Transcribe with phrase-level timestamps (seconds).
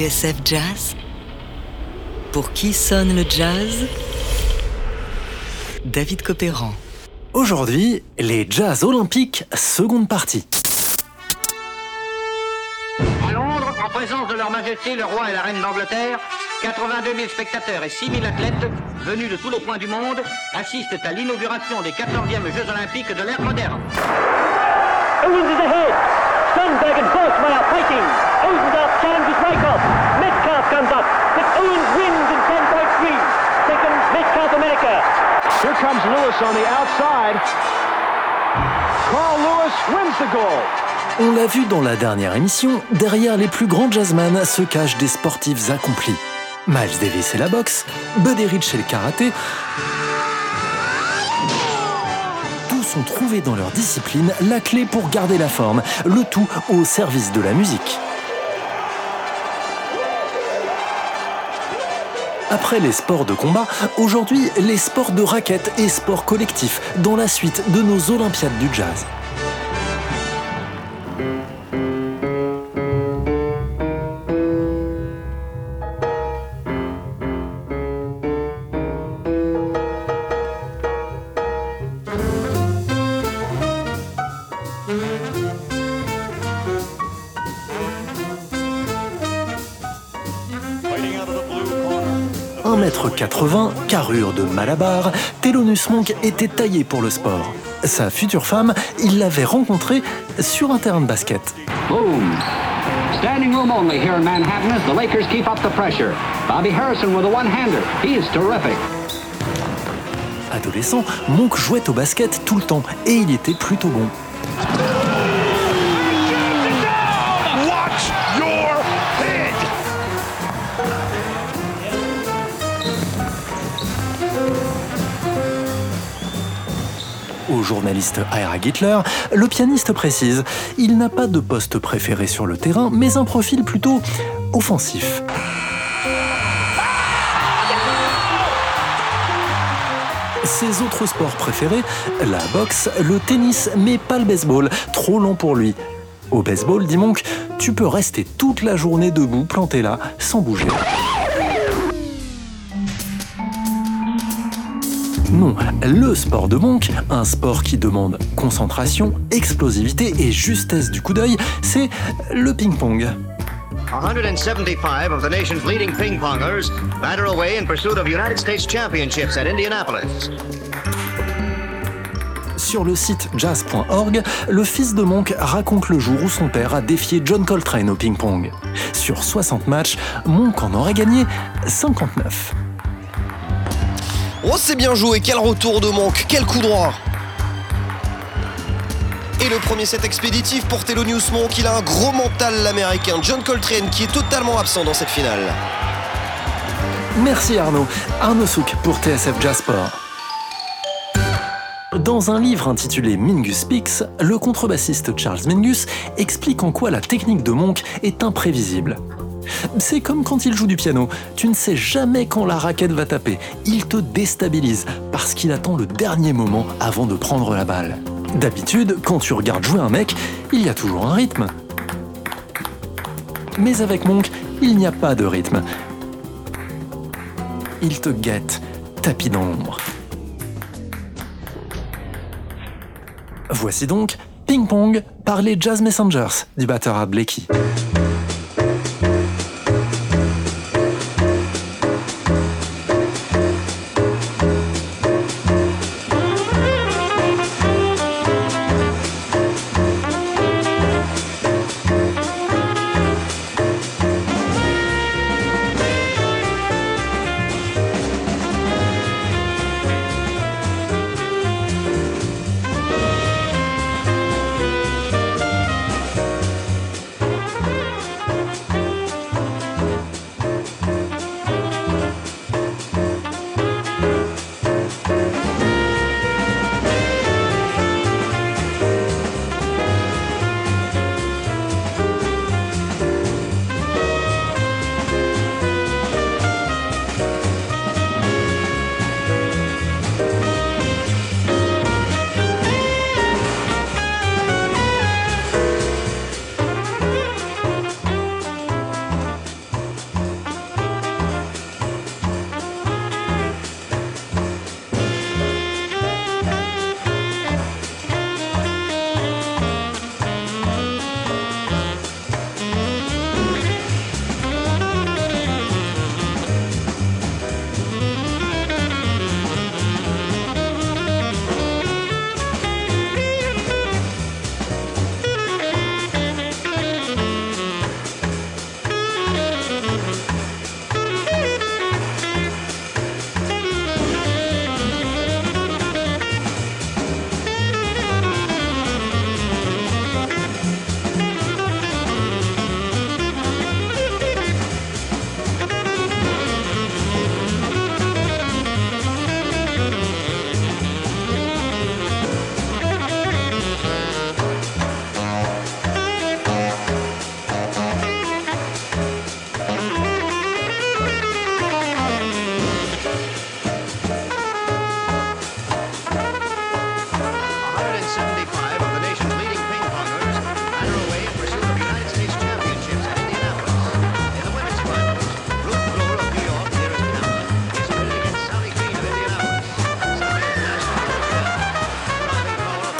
[0.00, 0.96] TSF Jazz
[2.32, 3.86] Pour qui sonne le jazz?
[5.84, 6.72] David Copéran.
[7.34, 10.48] Aujourd'hui, les Jazz Olympiques, seconde partie.
[13.28, 16.18] À Londres, en présence de leur Majesté le roi et la reine d'Angleterre,
[16.62, 18.70] 82 000 spectateurs et 6 000 athlètes
[19.04, 20.22] venus de tous les points du monde
[20.54, 23.82] assistent à l'inauguration des 14e Jeux Olympiques de l'ère moderne.
[25.26, 25.92] Owens is ahead.
[26.56, 28.06] Sundberg and are fighting.
[28.48, 28.80] Owens
[29.50, 29.89] Wyckoff.
[30.70, 31.04] Comes up,
[31.58, 33.10] Owens wins in 10.3.
[33.66, 35.02] Second, Metcalf America.
[35.62, 37.36] Here comes Lewis on the outside.
[39.10, 40.62] Carl Lewis wins the goal.
[41.18, 45.08] On l'a vu dans la dernière émission, derrière les plus grands jazzman se cachent des
[45.08, 46.14] sportifs accomplis.
[46.68, 47.84] Miles Davis et la boxe,
[48.18, 49.32] Buddy Rich et le karaté.
[52.68, 56.84] Tous ont trouvé dans leur discipline la clé pour garder la forme, le tout au
[56.84, 57.98] service de la musique.
[62.50, 67.28] Après les sports de combat, aujourd'hui les sports de raquettes et sports collectifs dans la
[67.28, 69.06] suite de nos Olympiades du jazz.
[93.20, 95.12] 80, carrure de Malabar,
[95.42, 97.52] Thelonious Monk était taillé pour le sport.
[97.84, 100.02] Sa future femme, il l'avait rencontrée
[100.38, 101.54] sur un terrain de basket.
[110.50, 114.08] Adolescent, Monk jouait au basket tout le temps et il était plutôt bon.
[127.60, 129.00] Au journaliste Ira Gittler,
[129.34, 130.44] le pianiste précise
[130.78, 134.00] il n'a pas de poste préféré sur le terrain, mais un profil plutôt
[134.54, 135.22] offensif.
[140.42, 141.82] Ses autres sports préférés,
[142.24, 145.74] la boxe, le tennis, mais pas le baseball, trop long pour lui.
[146.30, 147.22] Au baseball, dit Monk,
[147.58, 150.68] tu peux rester toute la journée debout, planté là, sans bouger.
[155.40, 161.14] Non, le sport de Monk, un sport qui demande concentration, explosivité et justesse du coup
[161.14, 161.88] d'œil, c'est
[162.30, 163.08] le ping-pong.
[163.88, 169.46] 175 of the nation's leading ping-pongers batter away in pursuit of United States championships at
[169.46, 170.28] Indianapolis.
[172.58, 176.82] Sur le site jazz.org, le fils de Monk raconte le jour où son père a
[176.82, 178.50] défié John Coltrane au ping-pong.
[178.92, 179.96] Sur 60 matchs,
[180.26, 181.24] Monk en aurait gagné
[181.66, 182.54] 59.
[184.42, 186.94] Oh, c'est bien joué, quel retour de manque, quel coup droit
[189.44, 193.42] Et le premier set expéditif pour Thelonious Monk, il a un gros mental l'américain John
[193.42, 195.40] Coltrane qui est totalement absent dans cette finale.
[197.18, 197.86] Merci Arnaud.
[198.18, 199.90] Arnaud Souk pour TSF Jazz Sport.
[201.98, 205.84] Dans un livre intitulé Mingus Speaks, le contrebassiste Charles Mingus
[206.16, 208.96] explique en quoi la technique de Monk est imprévisible.
[209.78, 213.06] C'est comme quand il joue du piano, tu ne sais jamais quand la raquette va
[213.06, 213.38] taper.
[213.66, 217.98] Il te déstabilise parce qu'il attend le dernier moment avant de prendre la balle.
[218.36, 220.14] D'habitude, quand tu regardes jouer un mec,
[220.52, 221.46] il y a toujours un rythme.
[223.58, 224.30] Mais avec Monk,
[224.62, 225.62] il n'y a pas de rythme.
[227.82, 228.60] Il te guette,
[229.02, 229.78] tapis dans l'ombre.
[233.50, 237.42] Voici donc Ping Pong par les Jazz Messengers du batteur à Blakey.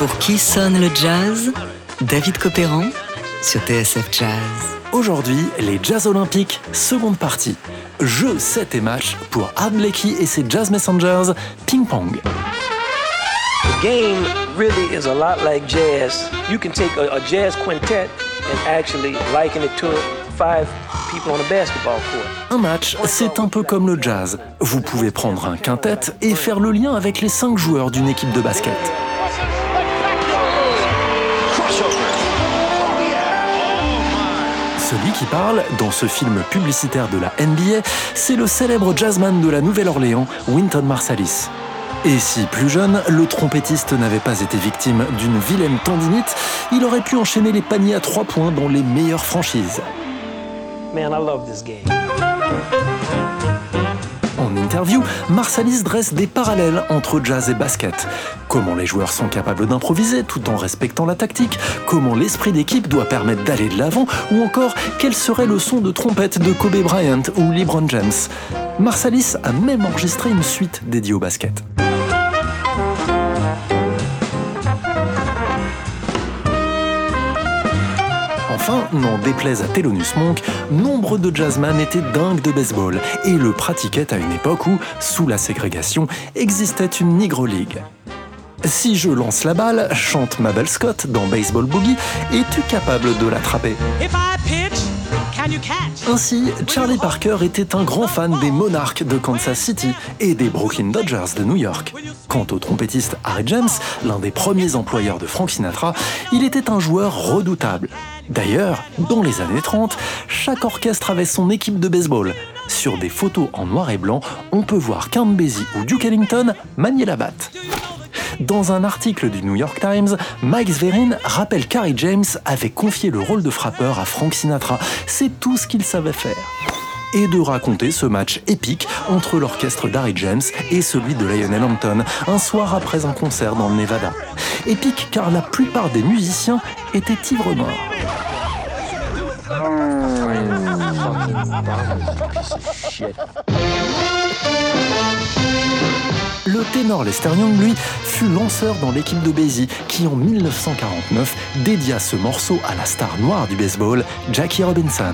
[0.01, 1.53] Pour qui sonne le jazz
[2.01, 2.85] David Copéran
[3.43, 4.31] sur TSF Jazz.
[4.93, 7.55] Aujourd'hui, les Jazz Olympiques, seconde partie.
[8.01, 11.35] Jeu, 7 et match pour Art Blakey et ses Jazz Messengers,
[11.67, 12.19] ping-pong.
[12.23, 14.25] The game
[14.57, 16.31] really is a lot like jazz.
[16.51, 18.09] You can take a, a jazz quintet
[18.51, 19.93] and actually liken it to
[20.39, 20.67] five
[21.13, 22.27] people on a basketball court.
[22.49, 24.39] Un match, c'est un peu comme le jazz.
[24.61, 28.33] Vous pouvez prendre un quintet et faire le lien avec les 5 joueurs d'une équipe
[28.33, 28.73] de basket.
[34.91, 39.49] Celui qui parle, dans ce film publicitaire de la NBA, c'est le célèbre jazzman de
[39.49, 41.49] la Nouvelle-Orléans, Wynton Marsalis.
[42.05, 46.35] Et si plus jeune, le trompettiste n'avait pas été victime d'une vilaine tendinite,
[46.73, 49.81] il aurait pu enchaîner les paniers à trois points dans les meilleures franchises.
[54.71, 58.07] Interview, Marsalis dresse des parallèles entre jazz et basket.
[58.47, 61.59] Comment les joueurs sont capables d'improviser tout en respectant la tactique,
[61.89, 65.91] comment l'esprit d'équipe doit permettre d'aller de l'avant, ou encore quel serait le son de
[65.91, 68.13] trompette de Kobe Bryant ou LeBron James?
[68.79, 71.65] Marsalis a même enregistré une suite dédiée au basket.
[78.93, 84.15] N'en déplaise à Thelonious Monk, nombre de jazzman étaient dingues de baseball et le pratiquaient
[84.15, 86.07] à une époque où, sous la ségrégation,
[86.37, 87.83] existait une Negro League.
[88.65, 91.97] Si je lance la balle, chante Mabel Scott dans Baseball Boogie,
[92.33, 93.75] es-tu capable de l'attraper?
[96.09, 100.91] Ainsi, Charlie Parker était un grand fan des Monarchs de Kansas City et des Brooklyn
[100.91, 101.95] Dodgers de New York.
[102.29, 103.69] Quant au trompettiste Harry James,
[104.05, 105.95] l'un des premiers employeurs de Frank Sinatra,
[106.33, 107.89] il était un joueur redoutable.
[108.29, 109.97] D'ailleurs, dans les années 30,
[110.29, 112.35] chaque orchestre avait son équipe de baseball.
[112.69, 114.21] Sur des photos en noir et blanc,
[114.53, 117.51] on peut voir Count Basie ou Duke Ellington manier la batte.
[118.41, 123.21] Dans un article du New York Times, Mike Zverin rappelle qu'Harry James avait confié le
[123.21, 124.79] rôle de frappeur à Frank Sinatra.
[125.07, 126.37] C'est tout ce qu'il savait faire.
[127.13, 132.05] Et de raconter ce match épique entre l'orchestre d'Harry James et celui de Lionel Hampton,
[132.29, 134.13] un soir après un concert dans le Nevada.
[134.67, 136.61] Épique car la plupart des musiciens
[136.95, 137.69] étaient ivres morts.
[146.47, 151.99] Le ténor Lester Young, lui, fut lanceur dans l'équipe de Basie, qui en 1949 dédia
[151.99, 155.13] ce morceau à la star noire du baseball, Jackie Robinson.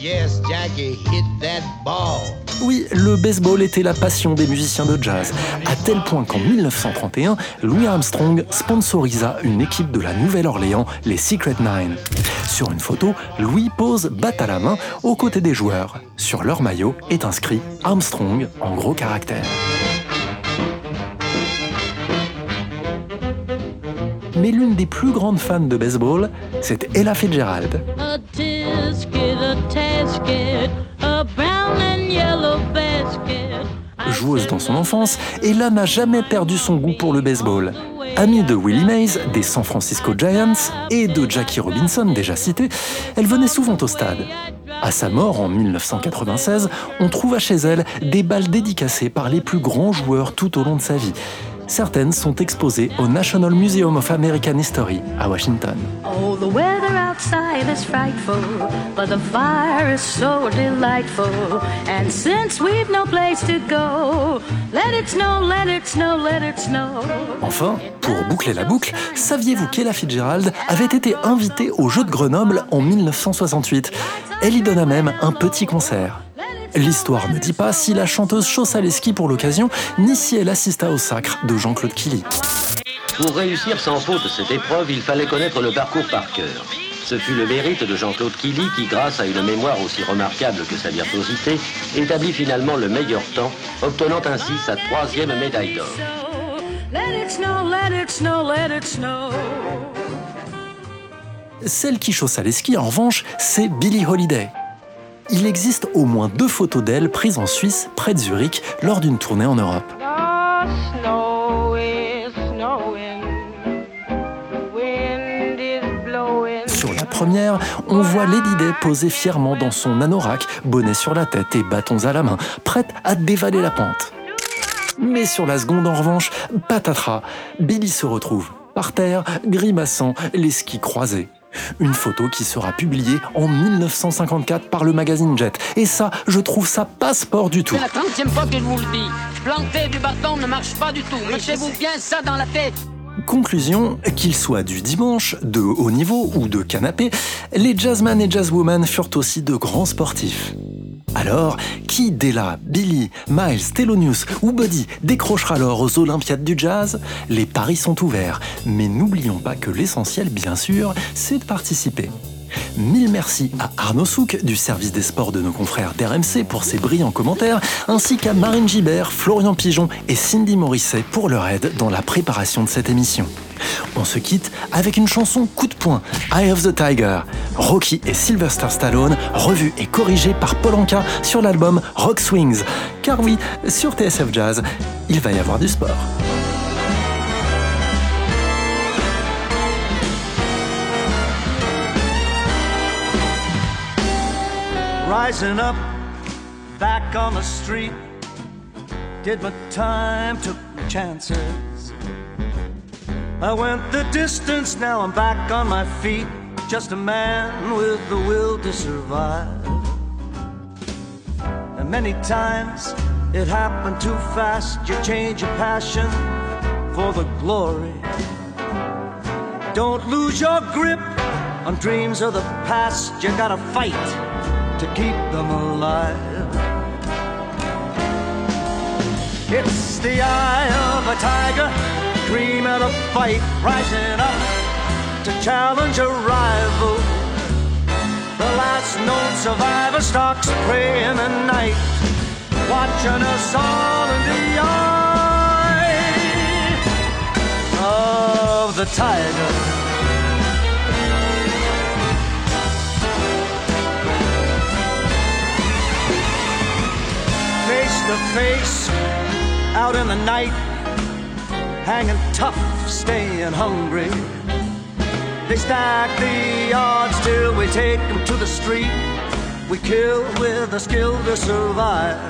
[0.00, 2.47] Yes, Jackie hit that ball.
[2.60, 5.32] Oui, le baseball était la passion des musiciens de jazz,
[5.64, 11.54] à tel point qu'en 1931, Louis Armstrong sponsorisa une équipe de la Nouvelle-Orléans, les Secret
[11.60, 11.94] Nine.
[12.48, 16.00] Sur une photo, Louis pose batte à la main aux côtés des joueurs.
[16.16, 19.46] Sur leur maillot est inscrit Armstrong en gros caractères.
[24.36, 27.80] Mais l'une des plus grandes fans de baseball, c'est Ella Fitzgerald.
[34.10, 37.72] Joueuse dans son enfance, Ella n'a jamais perdu son goût pour le baseball.
[38.16, 40.54] Amie de Willie Mays, des San Francisco Giants,
[40.90, 42.68] et de Jackie Robinson, déjà cité,
[43.16, 44.18] elle venait souvent au stade.
[44.82, 46.68] À sa mort en 1996,
[47.00, 50.76] on trouva chez elle des balles dédicacées par les plus grands joueurs tout au long
[50.76, 51.12] de sa vie.
[51.68, 55.76] Certaines sont exposées au National Museum of American History à Washington.
[56.02, 58.40] Oh, the weather outside is frightful,
[58.96, 61.60] but the fire is so delightful.
[61.86, 64.40] And since we've no place to go,
[64.72, 67.02] let it snow, let it snow, let it snow.
[67.42, 72.64] Enfin, pour boucler la boucle, saviez-vous qu'Ella Fitzgerald avait été invitée aux Jeux de Grenoble
[72.70, 73.92] en 1968
[74.40, 76.22] Elle y donna même un petit concert.
[76.74, 80.48] L'histoire ne dit pas si la chanteuse chaussa les skis pour l'occasion, ni si elle
[80.48, 82.22] assista au sacre de Jean-Claude Killy.
[83.16, 86.64] Pour réussir sans faute cette épreuve, il fallait connaître le parcours par cœur.
[87.04, 90.76] Ce fut le mérite de Jean-Claude Killy qui, grâce à une mémoire aussi remarquable que
[90.76, 91.58] sa virtuosité,
[91.96, 93.50] établit finalement le meilleur temps,
[93.82, 95.86] obtenant ainsi sa troisième médaille d'or.
[96.92, 99.30] Let it snow, let it snow, let it snow.
[101.66, 104.50] Celle qui chaussa les skis, en revanche, c'est Billie Holiday.
[105.30, 109.18] Il existe au moins deux photos d'elle prises en Suisse, près de Zurich, lors d'une
[109.18, 109.84] tournée en Europe.
[116.66, 117.58] Sur la première,
[117.88, 122.04] on voit Lady Day poser fièrement dans son anorak, bonnet sur la tête et bâtons
[122.04, 124.12] à la main, prête à dévaler la pente.
[124.98, 126.30] Mais sur la seconde, en revanche,
[126.68, 127.22] patatras,
[127.60, 131.28] Billy se retrouve par terre, grimaçant, les skis croisés.
[131.80, 135.58] Une photo qui sera publiée en 1954 par le magazine Jet.
[135.76, 137.76] Et ça, je trouve ça passeport du tout.
[137.76, 139.08] C'est la 30 fois que je vous le dis.
[139.44, 141.16] Planter du bâton ne marche pas du tout.
[141.30, 142.74] Mettez-vous bien ça dans la tête.
[143.26, 147.10] Conclusion, qu'il soit du dimanche, de haut niveau ou de canapé,
[147.54, 150.54] les jazzman et jazzwoman furent aussi de grands sportifs.
[151.14, 157.00] Alors, qui là, Billy, Miles, Thelonious ou Buddy décrochera l'or aux Olympiades du jazz?
[157.28, 162.10] Les paris sont ouverts, mais n'oublions pas que l'essentiel, bien sûr, c'est de participer.
[162.76, 166.78] Mille merci à Arnaud Souk du service des sports de nos confrères d'RMC pour ses
[166.78, 171.90] brillants commentaires, ainsi qu'à Marine Gibert, Florian Pigeon et Cindy Morisset pour leur aide dans
[171.90, 173.26] la préparation de cette émission.
[173.96, 176.02] On se quitte avec une chanson coup de poing,
[176.34, 177.20] Eye of the Tiger,
[177.56, 182.62] Rocky et Sylvester Stallone, revue et corrigée par Paul Anka sur l'album Rock Swings.
[183.02, 183.38] Car oui,
[183.68, 184.62] sur TSF Jazz,
[185.08, 185.96] il va y avoir du sport.
[195.08, 195.74] Rising up,
[196.78, 197.92] back on the street.
[199.24, 201.36] Did my time, took my chances.
[203.40, 206.26] I went the distance, now I'm back on my feet.
[206.68, 209.64] Just a man with the will to survive.
[211.78, 212.94] And many times
[213.32, 214.80] it happened too fast.
[214.88, 216.10] You change your passion
[216.94, 217.94] for the glory.
[219.72, 220.98] Don't lose your grip
[221.64, 223.22] on dreams of the past.
[223.22, 223.92] You gotta fight
[224.80, 226.18] to keep them alive.
[229.48, 231.70] It's the eye of a tiger,
[232.28, 234.36] dream of a fight, rising up
[235.24, 236.96] to challenge a rival.
[238.36, 241.78] The last known survivor stalks prey in the night,
[242.68, 245.08] watching us all in the eye
[247.80, 249.48] of the tiger.
[257.68, 258.88] face to face
[259.74, 260.67] out in the night,
[261.88, 264.10] hanging tough, staying hungry.
[265.48, 268.92] They stack the odds till we take them to the street.
[269.70, 272.20] We kill with a skill to survive.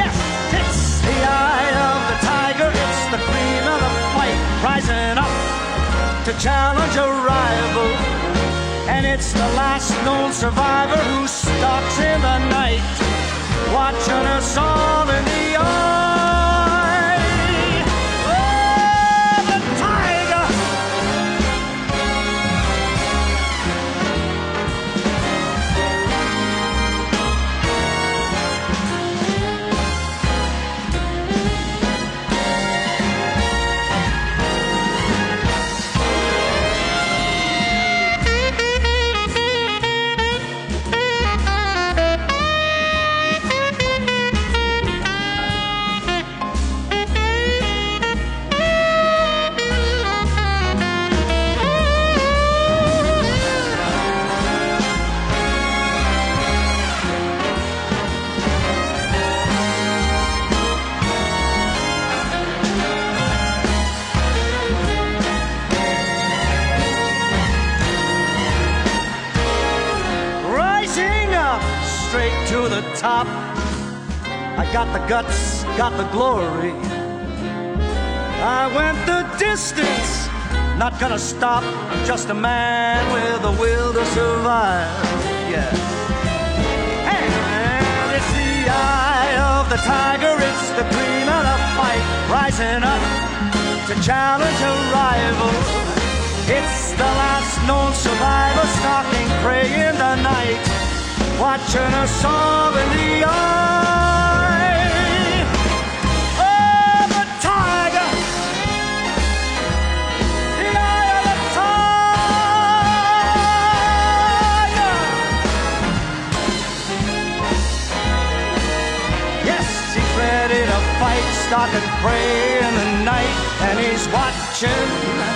[0.00, 0.16] Yes,
[0.60, 5.34] it's the eye of the tiger, it's the cream of the fight, rising up
[6.24, 7.90] to challenge a rival.
[8.88, 12.80] And it's the last known survivor who stalks in the night,
[13.74, 15.45] watching us all in the
[75.08, 76.72] guts, got the glory.
[78.42, 80.26] I went the distance,
[80.78, 81.62] not gonna stop.
[81.62, 84.90] I'm just a man with a will to survive.
[85.52, 85.70] Yeah.
[87.06, 93.02] And it's the eye of the tiger, it's the cream of the fight, rising up
[93.86, 95.54] to challenge a rival.
[96.50, 100.62] It's the last known survivor stalking prey in the night,
[101.38, 104.05] watching us all in the eye.
[124.58, 124.70] 深
[125.18, 125.35] 蓝